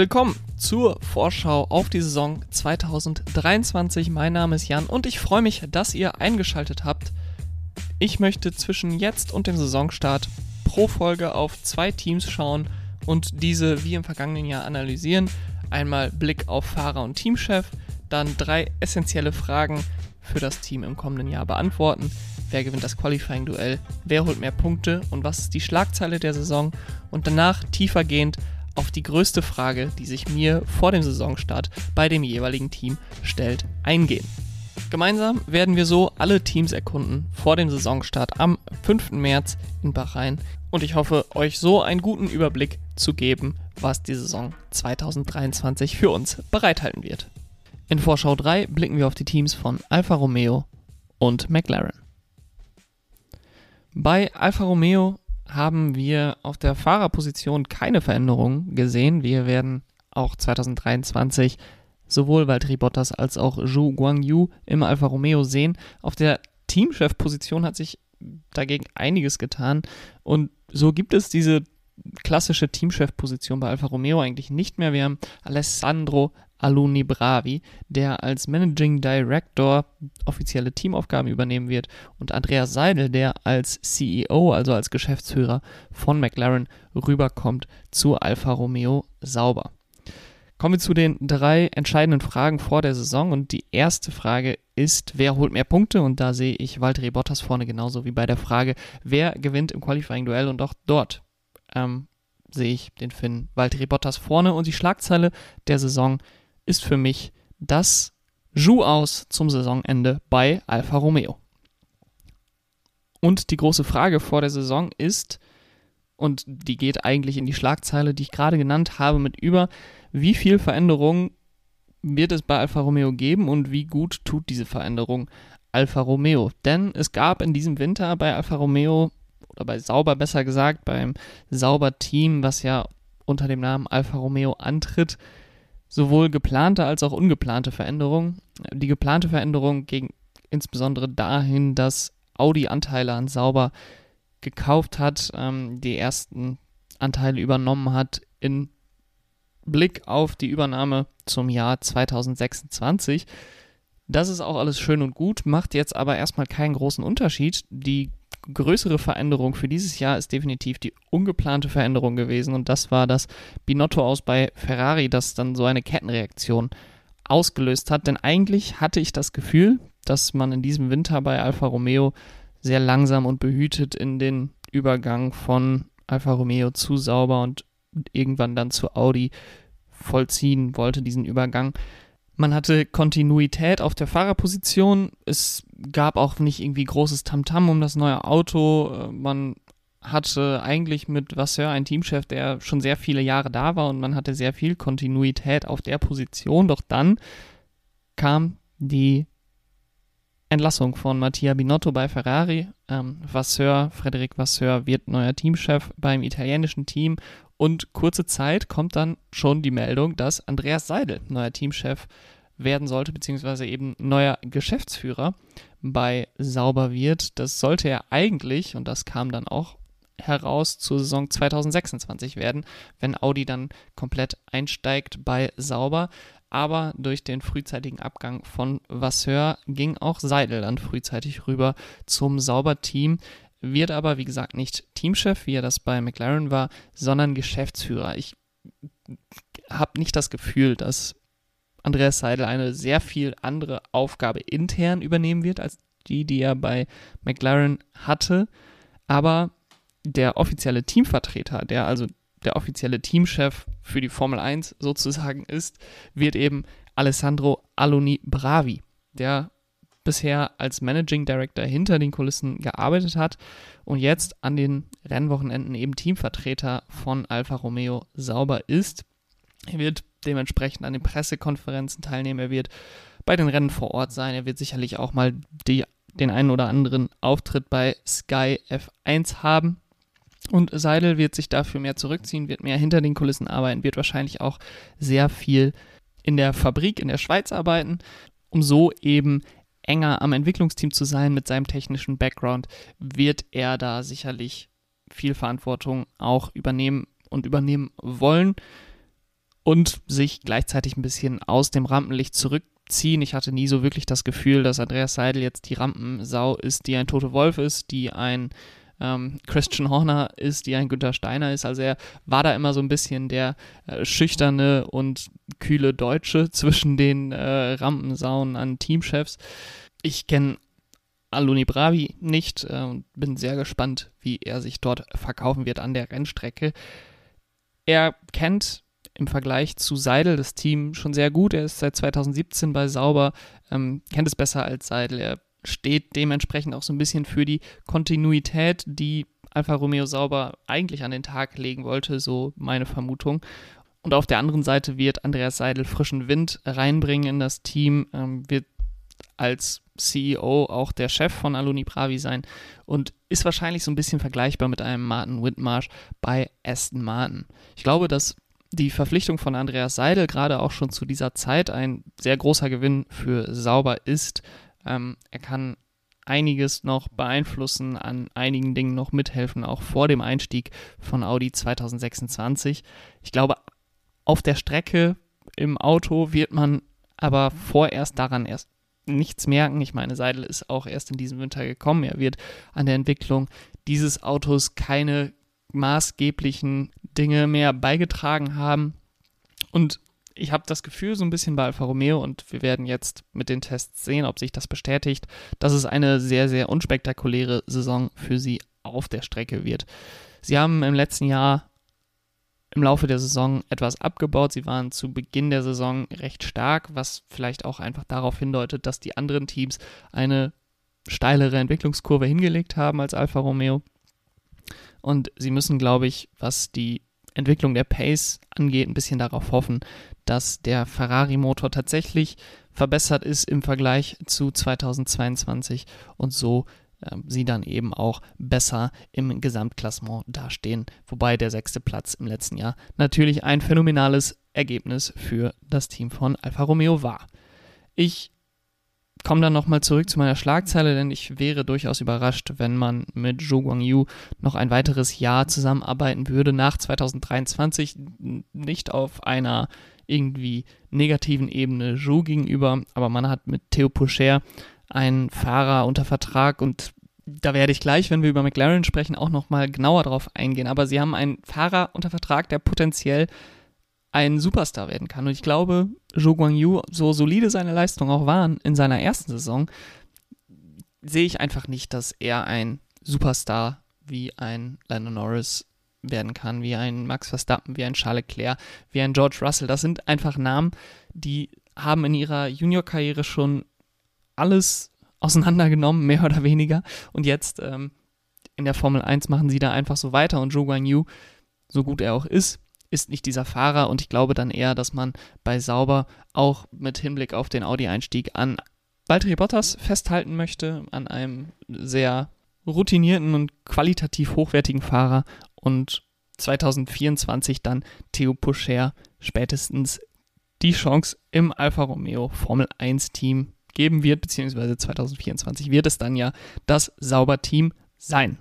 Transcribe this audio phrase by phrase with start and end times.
[0.00, 4.08] willkommen zur Vorschau auf die Saison 2023.
[4.08, 7.12] Mein Name ist Jan und ich freue mich, dass ihr eingeschaltet habt.
[7.98, 10.26] Ich möchte zwischen jetzt und dem Saisonstart
[10.64, 12.70] pro Folge auf zwei Teams schauen
[13.04, 15.28] und diese wie im vergangenen Jahr analysieren.
[15.68, 17.66] Einmal Blick auf Fahrer und Teamchef,
[18.08, 19.84] dann drei essentielle Fragen
[20.22, 22.10] für das Team im kommenden Jahr beantworten.
[22.48, 23.78] Wer gewinnt das Qualifying-Duell?
[24.06, 25.02] Wer holt mehr Punkte?
[25.10, 26.72] Und was ist die Schlagzeile der Saison?
[27.10, 28.38] Und danach tiefergehend
[28.80, 33.66] auf die größte Frage, die sich mir vor dem Saisonstart bei dem jeweiligen Team stellt,
[33.82, 34.26] eingehen.
[34.88, 39.12] Gemeinsam werden wir so alle Teams erkunden vor dem Saisonstart am 5.
[39.12, 40.38] März in Bahrain
[40.70, 46.08] und ich hoffe, euch so einen guten Überblick zu geben, was die Saison 2023 für
[46.08, 47.28] uns bereithalten wird.
[47.88, 50.64] In Vorschau 3 blicken wir auf die Teams von Alfa Romeo
[51.18, 51.92] und McLaren.
[53.92, 55.19] Bei Alfa Romeo
[55.54, 59.22] haben wir auf der Fahrerposition keine Veränderungen gesehen.
[59.22, 61.58] Wir werden auch 2023
[62.06, 65.78] sowohl Valtteri Bottas als auch Zhou Guangyu im Alfa Romeo sehen.
[66.02, 67.98] Auf der Teamchef-Position hat sich
[68.52, 69.82] dagegen einiges getan
[70.22, 71.62] und so gibt es diese
[72.22, 74.92] klassische Teamchef-Position bei Alfa Romeo eigentlich nicht mehr.
[74.92, 79.86] Wir haben Alessandro Aluni Bravi, der als Managing Director
[80.26, 86.68] offizielle Teamaufgaben übernehmen wird, und Andreas Seidel, der als CEO, also als Geschäftsführer von McLaren,
[86.94, 89.70] rüberkommt zu Alfa Romeo Sauber.
[90.60, 95.12] Kommen wir zu den drei entscheidenden Fragen vor der Saison und die erste Frage ist,
[95.16, 96.02] wer holt mehr Punkte?
[96.02, 99.80] Und da sehe ich Valtteri Bottas vorne genauso wie bei der Frage, wer gewinnt im
[99.80, 101.22] Qualifying-Duell und auch dort
[101.74, 102.08] ähm,
[102.50, 105.30] sehe ich den Finn Valtteri Bottas vorne und die Schlagzeile
[105.66, 106.18] der Saison
[106.66, 108.12] ist für mich das
[108.52, 111.38] Jou aus zum Saisonende bei Alfa Romeo.
[113.20, 115.38] Und die große Frage vor der Saison ist,
[116.16, 119.68] und die geht eigentlich in die Schlagzeile, die ich gerade genannt habe, mit über,
[120.12, 121.30] wie viel Veränderung
[122.02, 125.30] wird es bei Alfa Romeo geben und wie gut tut diese Veränderung
[125.72, 126.50] Alfa Romeo?
[126.64, 129.12] Denn es gab in diesem Winter bei Alfa Romeo,
[129.48, 131.14] oder bei Sauber besser gesagt, beim
[131.50, 132.86] Sauber-Team, was ja
[133.24, 135.18] unter dem Namen Alfa Romeo antritt,
[135.90, 138.38] sowohl geplante als auch ungeplante Veränderungen.
[138.72, 140.10] Die geplante Veränderung ging
[140.48, 143.72] insbesondere dahin, dass Audi Anteile an Sauber
[144.40, 146.58] gekauft hat, ähm, die ersten
[146.98, 148.70] Anteile übernommen hat in
[149.66, 153.26] Blick auf die Übernahme zum Jahr 2026.
[154.06, 157.64] Das ist auch alles schön und gut, macht jetzt aber erstmal keinen großen Unterschied.
[157.68, 158.10] Die
[158.42, 163.26] größere Veränderung für dieses Jahr ist definitiv die ungeplante Veränderung gewesen und das war das
[163.66, 166.70] Binotto aus bei Ferrari, das dann so eine Kettenreaktion
[167.24, 168.06] ausgelöst hat.
[168.06, 172.12] Denn eigentlich hatte ich das Gefühl, dass man in diesem Winter bei Alfa Romeo
[172.60, 177.64] sehr langsam und behütet in den Übergang von Alfa Romeo zu Sauber und
[178.12, 179.30] irgendwann dann zu Audi
[179.90, 181.74] vollziehen wollte, diesen Übergang.
[182.40, 185.10] Man hatte Kontinuität auf der Fahrerposition.
[185.26, 185.62] Es
[185.92, 189.10] gab auch nicht irgendwie großes Tamtam -Tam um das neue Auto.
[189.12, 189.56] Man
[190.00, 194.14] hatte eigentlich mit Vasseur einen Teamchef, der schon sehr viele Jahre da war und man
[194.14, 196.66] hatte sehr viel Kontinuität auf der Position.
[196.66, 197.20] Doch dann
[198.16, 199.26] kam die
[200.48, 202.68] Entlassung von Mattia Binotto bei Ferrari.
[202.88, 207.16] Ähm, Vasseur, Frederik Vasseur wird neuer Teamchef beim italienischen Team
[207.60, 212.08] und kurze Zeit kommt dann schon die Meldung, dass Andreas Seidel neuer Teamchef
[212.56, 215.34] werden sollte, beziehungsweise eben neuer Geschäftsführer
[215.82, 217.38] bei Sauber wird.
[217.38, 219.76] Das sollte er eigentlich, und das kam dann auch
[220.18, 222.64] heraus, zur Saison 2026 werden,
[222.98, 226.08] wenn Audi dann komplett einsteigt bei Sauber
[226.50, 231.76] aber durch den frühzeitigen Abgang von Vasseur ging auch Seidel dann frühzeitig rüber
[232.06, 233.18] zum Sauber-Team,
[233.60, 238.16] wird aber, wie gesagt, nicht Teamchef, wie er das bei McLaren war, sondern Geschäftsführer.
[238.16, 238.34] Ich
[239.68, 241.14] habe nicht das Gefühl, dass
[241.82, 246.86] Andreas Seidel eine sehr viel andere Aufgabe intern übernehmen wird, als die, die er bei
[247.22, 248.46] McLaren hatte.
[249.06, 249.50] Aber
[250.04, 252.06] der offizielle Teamvertreter, der also
[252.44, 255.78] der offizielle Teamchef für die Formel 1 sozusagen ist,
[256.14, 256.64] wird eben
[256.94, 258.82] Alessandro Aloni Bravi,
[259.12, 259.50] der
[260.10, 263.38] bisher als Managing Director hinter den Kulissen gearbeitet hat
[263.84, 269.04] und jetzt an den Rennwochenenden eben Teamvertreter von Alfa Romeo sauber ist.
[269.70, 272.70] Er wird dementsprechend an den Pressekonferenzen teilnehmen, er wird
[273.24, 275.32] bei den Rennen vor Ort sein, er wird sicherlich auch mal
[275.68, 275.84] die,
[276.14, 279.76] den einen oder anderen Auftritt bei Sky F1 haben.
[280.50, 284.40] Und Seidel wird sich dafür mehr zurückziehen, wird mehr hinter den Kulissen arbeiten, wird wahrscheinlich
[284.40, 284.58] auch
[284.98, 285.72] sehr viel
[286.24, 288.00] in der Fabrik in der Schweiz arbeiten,
[288.48, 289.42] um so eben
[289.82, 292.68] enger am Entwicklungsteam zu sein mit seinem technischen Background,
[292.98, 294.68] wird er da sicherlich
[295.10, 298.54] viel Verantwortung auch übernehmen und übernehmen wollen.
[299.62, 303.22] und sich gleichzeitig ein bisschen aus dem Rampenlicht zurückziehen.
[303.22, 306.96] Ich hatte nie so wirklich das Gefühl, dass Andreas Seidel jetzt die Rampensau ist, die
[306.96, 308.50] ein Tote Wolf ist, die ein
[309.00, 311.64] ähm, Christian Horner ist, die ein Günther Steiner ist.
[311.64, 313.56] Also er war da immer so ein bisschen der
[313.86, 315.26] äh, schüchterne und
[315.58, 319.38] kühle Deutsche zwischen den äh, Rampensauen an Teamchefs.
[320.02, 320.58] Ich kenne
[321.30, 325.94] Aluni Bravi nicht äh, und bin sehr gespannt, wie er sich dort verkaufen wird an
[325.94, 326.72] der Rennstrecke.
[327.86, 328.82] Er kennt
[329.14, 331.54] im Vergleich zu Seidel das Team schon sehr gut.
[331.54, 333.32] Er ist seit 2017 bei Sauber,
[333.70, 335.20] ähm, kennt es besser als Seidel.
[335.20, 341.02] Er steht dementsprechend auch so ein bisschen für die Kontinuität, die Alfa Romeo Sauber eigentlich
[341.02, 343.44] an den Tag legen wollte, so meine Vermutung.
[344.02, 348.48] Und auf der anderen Seite wird Andreas Seidel frischen Wind reinbringen in das Team, ähm,
[348.48, 348.64] wird
[349.36, 352.42] als CEO auch der Chef von Aluni Bravi sein
[352.86, 355.88] und ist wahrscheinlich so ein bisschen vergleichbar mit einem Martin Whitmarsh
[356.22, 357.46] bei Aston Martin.
[357.76, 358.36] Ich glaube, dass
[358.72, 363.04] die Verpflichtung von Andreas Seidel gerade auch schon zu dieser Zeit ein sehr großer Gewinn
[363.10, 364.42] für Sauber ist,
[364.90, 365.76] ähm, er kann
[366.26, 372.84] einiges noch beeinflussen, an einigen Dingen noch mithelfen, auch vor dem Einstieg von Audi 2026.
[373.22, 373.54] Ich glaube,
[374.24, 375.16] auf der Strecke
[375.56, 376.82] im Auto wird man
[377.16, 378.68] aber vorerst daran erst
[379.06, 379.80] nichts merken.
[379.80, 382.04] Ich meine, Seidel ist auch erst in diesem Winter gekommen.
[382.04, 382.36] Er wird
[382.72, 383.48] an der Entwicklung
[383.88, 385.32] dieses Autos keine
[385.72, 388.94] maßgeblichen Dinge mehr beigetragen haben.
[389.72, 390.00] Und
[390.40, 393.48] ich habe das Gefühl so ein bisschen bei Alfa Romeo und wir werden jetzt mit
[393.48, 395.26] den Tests sehen, ob sich das bestätigt,
[395.58, 399.84] dass es eine sehr, sehr unspektakuläre Saison für sie auf der Strecke wird.
[400.40, 401.70] Sie haben im letzten Jahr
[402.74, 404.52] im Laufe der Saison etwas abgebaut.
[404.52, 409.00] Sie waren zu Beginn der Saison recht stark, was vielleicht auch einfach darauf hindeutet, dass
[409.00, 409.78] die anderen Teams
[410.12, 410.52] eine
[411.08, 413.82] steilere Entwicklungskurve hingelegt haben als Alfa Romeo.
[415.02, 417.02] Und sie müssen, glaube ich, was die
[417.34, 419.80] Entwicklung der Pace angeht, ein bisschen darauf hoffen,
[420.24, 422.36] dass der Ferrari-Motor tatsächlich
[422.72, 425.86] verbessert ist im Vergleich zu 2022
[426.16, 426.66] und so
[427.00, 430.86] äh, sie dann eben auch besser im Gesamtklassement dastehen.
[431.06, 436.36] Wobei der sechste Platz im letzten Jahr natürlich ein phänomenales Ergebnis für das Team von
[436.36, 437.26] Alfa Romeo war.
[437.94, 438.32] Ich
[439.22, 443.42] komme dann nochmal zurück zu meiner Schlagzeile, denn ich wäre durchaus überrascht, wenn man mit
[443.42, 444.06] Zhou Guangyu
[444.40, 447.96] noch ein weiteres Jahr zusammenarbeiten würde nach 2023.
[448.52, 449.68] Nicht auf einer
[450.06, 454.42] irgendwie negativen Ebene Zhou gegenüber, aber man hat mit Theo Pocher
[454.88, 456.92] einen Fahrer unter Vertrag und
[457.26, 460.66] da werde ich gleich, wenn wir über McLaren sprechen, auch nochmal genauer drauf eingehen.
[460.66, 463.28] Aber sie haben einen Fahrer unter Vertrag, der potenziell
[464.12, 465.26] ein Superstar werden kann.
[465.26, 469.70] Und ich glaube, Zhou Guangyu, so solide seine Leistungen auch waren in seiner ersten Saison,
[471.02, 475.66] sehe ich einfach nicht, dass er ein Superstar wie ein Lando Norris
[476.02, 478.58] werden kann, wie ein Max Verstappen, wie ein Charles Leclerc,
[478.90, 479.68] wie ein George Russell.
[479.68, 480.72] Das sind einfach Namen,
[481.12, 483.64] die haben in ihrer Junior-Karriere schon
[484.36, 484.90] alles
[485.20, 486.82] auseinandergenommen, mehr oder weniger.
[487.12, 487.92] Und jetzt ähm,
[488.56, 490.40] in der Formel 1 machen sie da einfach so weiter.
[490.40, 491.04] Und Zhou Guanyu,
[491.68, 492.58] so gut er auch ist,
[492.90, 495.12] ist nicht dieser Fahrer und ich glaube dann eher, dass man
[495.44, 498.56] bei Sauber auch mit Hinblick auf den Audi-Einstieg an
[499.06, 502.30] Valtteri Bottas festhalten möchte, an einem sehr
[502.66, 506.02] routinierten und qualitativ hochwertigen Fahrer und
[506.38, 510.00] 2024 dann Theo Pocher spätestens
[510.62, 516.16] die Chance im Alfa Romeo Formel 1 Team geben wird, beziehungsweise 2024 wird es dann
[516.16, 516.32] ja
[516.66, 518.38] das Sauber-Team sein.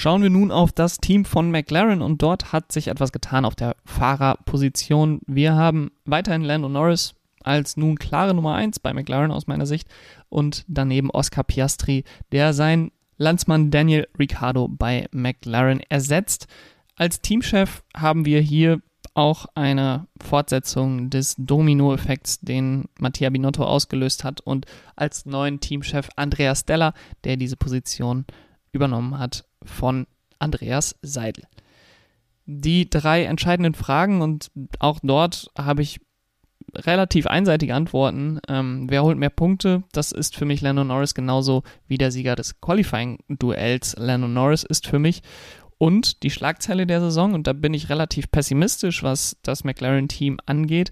[0.00, 3.56] Schauen wir nun auf das Team von McLaren und dort hat sich etwas getan auf
[3.56, 5.20] der Fahrerposition.
[5.26, 9.88] Wir haben weiterhin Lando Norris als nun klare Nummer 1 bei McLaren aus meiner Sicht
[10.28, 16.46] und daneben Oscar Piastri, der sein Landsmann Daniel Ricciardo bei McLaren ersetzt.
[16.94, 18.80] Als Teamchef haben wir hier
[19.14, 24.64] auch eine Fortsetzung des Domino-Effekts, den Mattia Binotto ausgelöst hat und
[24.94, 28.26] als neuen Teamchef Andreas Stella, der diese Position
[28.70, 30.06] übernommen hat von
[30.38, 31.44] Andreas Seidel.
[32.46, 36.00] Die drei entscheidenden Fragen und auch dort habe ich
[36.74, 38.40] relativ einseitige Antworten.
[38.48, 39.84] Ähm, wer holt mehr Punkte?
[39.92, 43.96] Das ist für mich Lando Norris genauso wie der Sieger des Qualifying-Duells.
[43.98, 45.22] Lando Norris ist für mich
[45.78, 50.90] und die Schlagzeile der Saison, und da bin ich relativ pessimistisch, was das McLaren-Team angeht,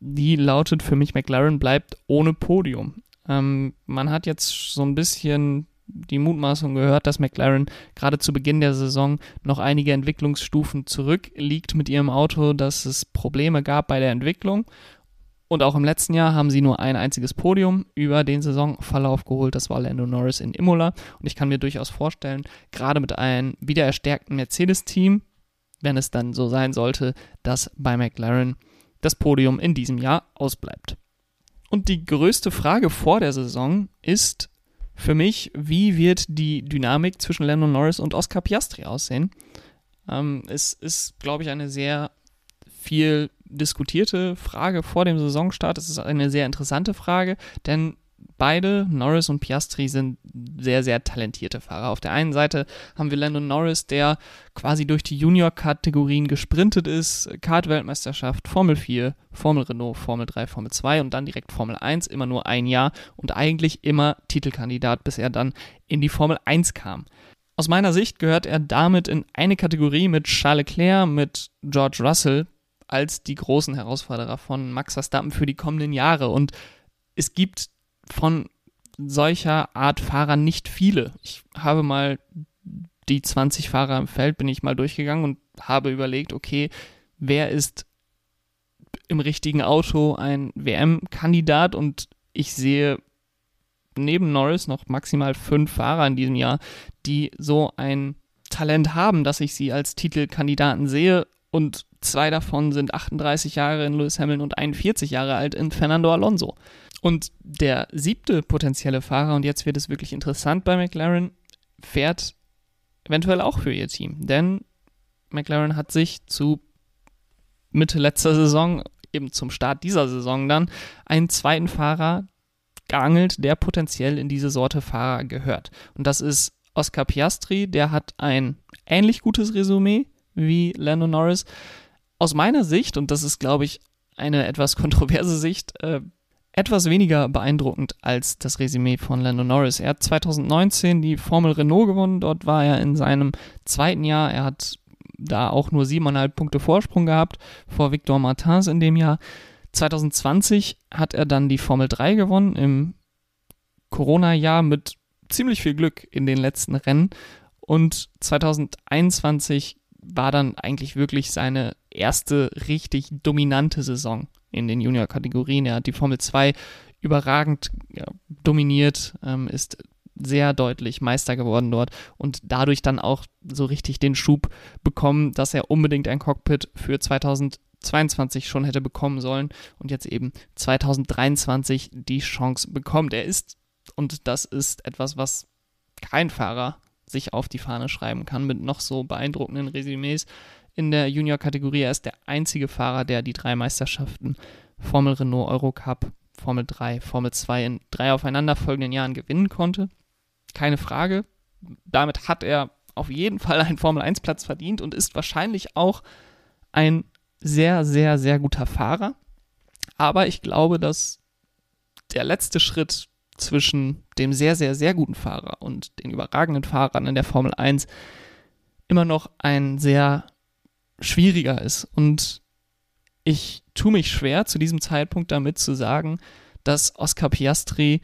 [0.00, 3.02] die lautet für mich, McLaren bleibt ohne Podium.
[3.28, 8.60] Ähm, man hat jetzt so ein bisschen die Mutmaßung gehört, dass McLaren gerade zu Beginn
[8.60, 14.10] der Saison noch einige Entwicklungsstufen zurückliegt mit ihrem Auto, dass es Probleme gab bei der
[14.10, 14.66] Entwicklung
[15.48, 19.54] und auch im letzten Jahr haben sie nur ein einziges Podium über den Saisonverlauf geholt.
[19.54, 20.92] Das war Lando Norris in Imola.
[21.20, 25.22] Und ich kann mir durchaus vorstellen, gerade mit einem wieder erstärkten Mercedes-Team,
[25.82, 28.56] wenn es dann so sein sollte, dass bei McLaren
[29.02, 30.96] das Podium in diesem Jahr ausbleibt.
[31.70, 34.50] Und die größte Frage vor der Saison ist
[34.96, 39.30] für mich, wie wird die Dynamik zwischen Lando Norris und Oscar Piastri aussehen?
[40.08, 42.10] Ähm, es ist, glaube ich, eine sehr
[42.80, 45.78] viel diskutierte Frage vor dem Saisonstart.
[45.78, 47.36] Es ist eine sehr interessante Frage,
[47.66, 47.96] denn
[48.38, 50.18] beide, Norris und Piastri, sind
[50.58, 51.90] sehr, sehr talentierte Fahrer.
[51.90, 54.18] Auf der einen Seite haben wir Landon Norris, der
[54.54, 61.00] quasi durch die Junior-Kategorien gesprintet ist, Kart-Weltmeisterschaft, Formel 4, Formel Renault, Formel 3, Formel 2
[61.00, 65.30] und dann direkt Formel 1, immer nur ein Jahr und eigentlich immer Titelkandidat, bis er
[65.30, 65.52] dann
[65.86, 67.06] in die Formel 1 kam.
[67.56, 72.46] Aus meiner Sicht gehört er damit in eine Kategorie mit Charles Leclerc, mit George Russell
[72.88, 76.28] als die großen Herausforderer von Max Verstappen für die kommenden Jahre.
[76.28, 76.52] Und
[77.14, 77.70] es gibt
[78.10, 78.48] von
[78.98, 81.12] solcher Art Fahrer nicht viele.
[81.22, 82.18] Ich habe mal
[83.08, 86.70] die 20 Fahrer im Feld, bin ich mal durchgegangen und habe überlegt, okay,
[87.18, 87.86] wer ist
[89.08, 92.98] im richtigen Auto ein WM-Kandidat und ich sehe
[93.96, 96.58] neben Norris noch maximal fünf Fahrer in diesem Jahr,
[97.06, 98.16] die so ein
[98.50, 103.94] Talent haben, dass ich sie als Titelkandidaten sehe und zwei davon sind 38 Jahre in
[103.94, 106.54] Lewis Hamilton und 41 Jahre alt in Fernando Alonso.
[107.06, 111.30] Und der siebte potenzielle Fahrer, und jetzt wird es wirklich interessant bei McLaren,
[111.80, 112.34] fährt
[113.04, 114.26] eventuell auch für ihr Team.
[114.26, 114.62] Denn
[115.30, 116.60] McLaren hat sich zu
[117.70, 118.82] Mitte letzter Saison,
[119.12, 120.68] eben zum Start dieser Saison dann,
[121.04, 122.26] einen zweiten Fahrer
[122.88, 125.70] geangelt, der potenziell in diese Sorte Fahrer gehört.
[125.94, 131.44] Und das ist Oscar Piastri, der hat ein ähnlich gutes Resümee wie Lando Norris.
[132.18, 133.78] Aus meiner Sicht, und das ist, glaube ich,
[134.16, 136.00] eine etwas kontroverse Sicht, äh,
[136.56, 139.78] etwas weniger beeindruckend als das Resümee von Lando Norris.
[139.78, 142.18] Er hat 2019 die Formel Renault gewonnen.
[142.20, 143.32] Dort war er in seinem
[143.66, 144.32] zweiten Jahr.
[144.32, 144.78] Er hat
[145.18, 147.36] da auch nur siebeneinhalb Punkte Vorsprung gehabt
[147.68, 149.18] vor Victor Martins in dem Jahr.
[149.72, 152.94] 2020 hat er dann die Formel 3 gewonnen im
[153.90, 154.94] Corona-Jahr mit
[155.28, 157.10] ziemlich viel Glück in den letzten Rennen.
[157.60, 165.66] Und 2021 war dann eigentlich wirklich seine erste richtig dominante Saison in den Junior-Kategorien.
[165.66, 166.52] Er hat die Formel 2
[167.00, 169.78] überragend ja, dominiert, ähm, ist
[170.18, 174.48] sehr deutlich Meister geworden dort und dadurch dann auch so richtig den Schub
[174.82, 180.32] bekommen, dass er unbedingt ein Cockpit für 2022 schon hätte bekommen sollen und jetzt eben
[180.54, 183.12] 2023 die Chance bekommt.
[183.12, 183.58] Er ist,
[183.94, 185.48] und das ist etwas, was
[186.00, 190.26] kein Fahrer sich auf die Fahne schreiben kann mit noch so beeindruckenden Resümees,
[190.76, 191.80] in der Junior-Kategorie.
[191.80, 194.36] Er ist der einzige Fahrer, der die drei Meisterschaften
[194.78, 199.88] Formel Renault Eurocup, Formel 3, Formel 2 in drei aufeinanderfolgenden Jahren gewinnen konnte.
[200.54, 201.24] Keine Frage.
[201.86, 206.02] Damit hat er auf jeden Fall einen Formel 1 Platz verdient und ist wahrscheinlich auch
[206.72, 207.04] ein
[207.40, 209.14] sehr, sehr, sehr guter Fahrer.
[209.96, 211.20] Aber ich glaube, dass
[212.12, 217.14] der letzte Schritt zwischen dem sehr, sehr, sehr guten Fahrer und den überragenden Fahrern in
[217.14, 217.86] der Formel 1
[218.88, 220.26] immer noch ein sehr
[221.00, 221.84] schwieriger ist.
[221.94, 222.42] Und
[223.24, 226.18] ich tue mich schwer, zu diesem Zeitpunkt damit zu sagen,
[226.64, 228.00] dass Oscar Piastri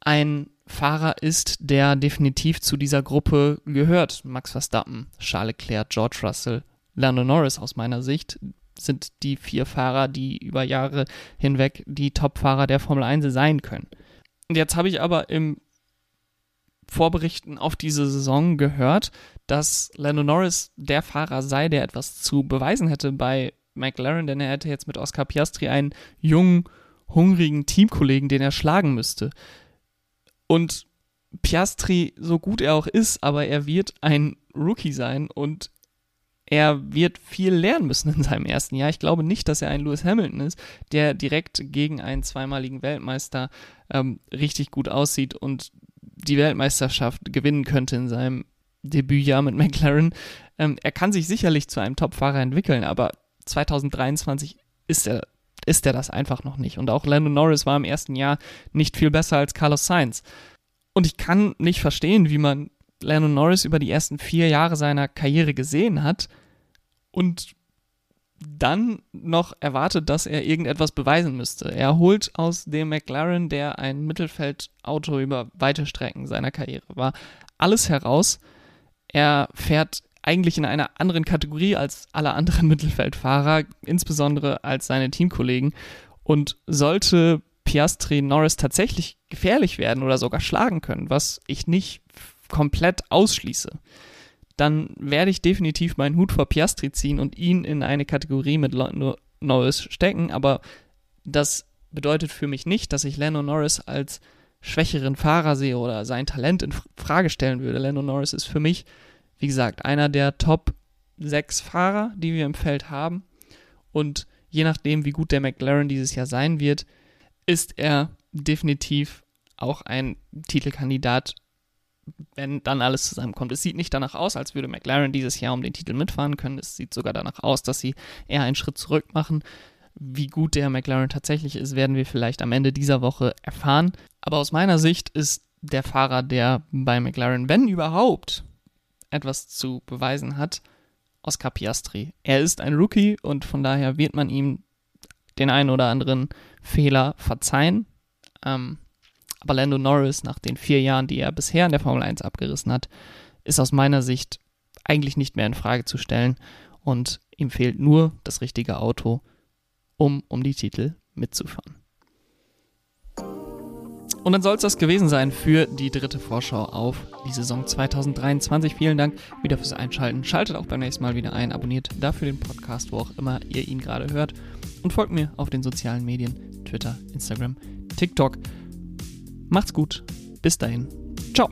[0.00, 4.24] ein Fahrer ist, der definitiv zu dieser Gruppe gehört.
[4.24, 6.62] Max Verstappen, Charles Leclerc, George Russell,
[6.94, 8.38] Lando Norris aus meiner Sicht
[8.78, 11.04] sind die vier Fahrer, die über Jahre
[11.38, 13.86] hinweg die Top-Fahrer der Formel 1 sein können.
[14.48, 15.58] Und jetzt habe ich aber im
[16.92, 19.12] Vorberichten auf diese Saison gehört,
[19.46, 24.50] dass Lando Norris der Fahrer sei, der etwas zu beweisen hätte bei McLaren, denn er
[24.50, 26.64] hätte jetzt mit Oscar Piastri einen jungen,
[27.08, 29.30] hungrigen Teamkollegen, den er schlagen müsste.
[30.46, 30.86] Und
[31.40, 35.70] Piastri, so gut er auch ist, aber er wird ein Rookie sein und
[36.44, 38.90] er wird viel lernen müssen in seinem ersten Jahr.
[38.90, 43.48] Ich glaube nicht, dass er ein Lewis Hamilton ist, der direkt gegen einen zweimaligen Weltmeister
[43.90, 45.72] ähm, richtig gut aussieht und
[46.02, 48.44] die Weltmeisterschaft gewinnen könnte in seinem
[48.82, 50.14] Debütjahr mit McLaren.
[50.58, 53.12] Ähm, er kann sich sicherlich zu einem Top-Fahrer entwickeln, aber
[53.46, 54.56] 2023
[54.88, 55.22] ist er,
[55.66, 56.78] ist er das einfach noch nicht.
[56.78, 58.38] Und auch Lando Norris war im ersten Jahr
[58.72, 60.22] nicht viel besser als Carlos Sainz.
[60.92, 65.08] Und ich kann nicht verstehen, wie man Lando Norris über die ersten vier Jahre seiner
[65.08, 66.28] Karriere gesehen hat
[67.10, 67.54] und
[68.48, 71.74] dann noch erwartet, dass er irgendetwas beweisen müsste.
[71.74, 77.12] Er holt aus dem McLaren, der ein Mittelfeldauto über weite Strecken seiner Karriere war,
[77.58, 78.38] alles heraus.
[79.08, 85.74] Er fährt eigentlich in einer anderen Kategorie als alle anderen Mittelfeldfahrer, insbesondere als seine Teamkollegen.
[86.24, 92.02] Und sollte Piastri Norris tatsächlich gefährlich werden oder sogar schlagen können, was ich nicht
[92.48, 93.70] komplett ausschließe,
[94.56, 98.74] dann werde ich definitiv meinen Hut vor Piastri ziehen und ihn in eine Kategorie mit
[98.74, 100.30] Lando Norris stecken.
[100.30, 100.60] Aber
[101.24, 104.20] das bedeutet für mich nicht, dass ich Lando Norris als
[104.60, 107.78] schwächeren Fahrer sehe oder sein Talent in Frage stellen würde.
[107.78, 108.84] Lando Norris ist für mich,
[109.38, 110.74] wie gesagt, einer der Top
[111.18, 113.24] 6 Fahrer, die wir im Feld haben.
[113.90, 116.86] Und je nachdem, wie gut der McLaren dieses Jahr sein wird,
[117.46, 119.22] ist er definitiv
[119.56, 120.16] auch ein
[120.48, 121.34] Titelkandidat,
[122.34, 123.52] wenn dann alles zusammenkommt.
[123.52, 126.58] Es sieht nicht danach aus, als würde McLaren dieses Jahr um den Titel mitfahren können.
[126.58, 127.94] Es sieht sogar danach aus, dass sie
[128.28, 129.42] eher einen Schritt zurück machen.
[129.94, 133.92] Wie gut der McLaren tatsächlich ist, werden wir vielleicht am Ende dieser Woche erfahren.
[134.20, 138.44] Aber aus meiner Sicht ist der Fahrer, der bei McLaren, wenn überhaupt,
[139.10, 140.62] etwas zu beweisen hat,
[141.22, 142.14] Oscar Piastri.
[142.22, 144.64] Er ist ein Rookie und von daher wird man ihm
[145.38, 146.28] den einen oder anderen
[146.62, 147.86] Fehler verzeihen.
[148.44, 148.78] Ähm,
[149.42, 152.72] aber Lando Norris, nach den vier Jahren, die er bisher in der Formel 1 abgerissen
[152.72, 152.88] hat,
[153.44, 154.38] ist aus meiner Sicht
[154.84, 156.36] eigentlich nicht mehr in Frage zu stellen
[156.84, 159.20] und ihm fehlt nur das richtige Auto,
[159.96, 161.76] um um die Titel mitzufahren.
[164.24, 166.96] Und dann soll es das gewesen sein für die dritte Vorschau auf
[167.26, 168.76] die Saison 2023.
[168.76, 170.22] Vielen Dank wieder fürs Einschalten.
[170.22, 173.66] Schaltet auch beim nächsten Mal wieder ein, abonniert dafür den Podcast, wo auch immer ihr
[173.66, 174.34] ihn gerade hört.
[174.84, 177.56] Und folgt mir auf den sozialen Medien, Twitter, Instagram,
[177.96, 178.38] TikTok.
[179.52, 180.02] Macht's gut.
[180.40, 180.88] Bis dahin.
[181.34, 181.48] Ciao.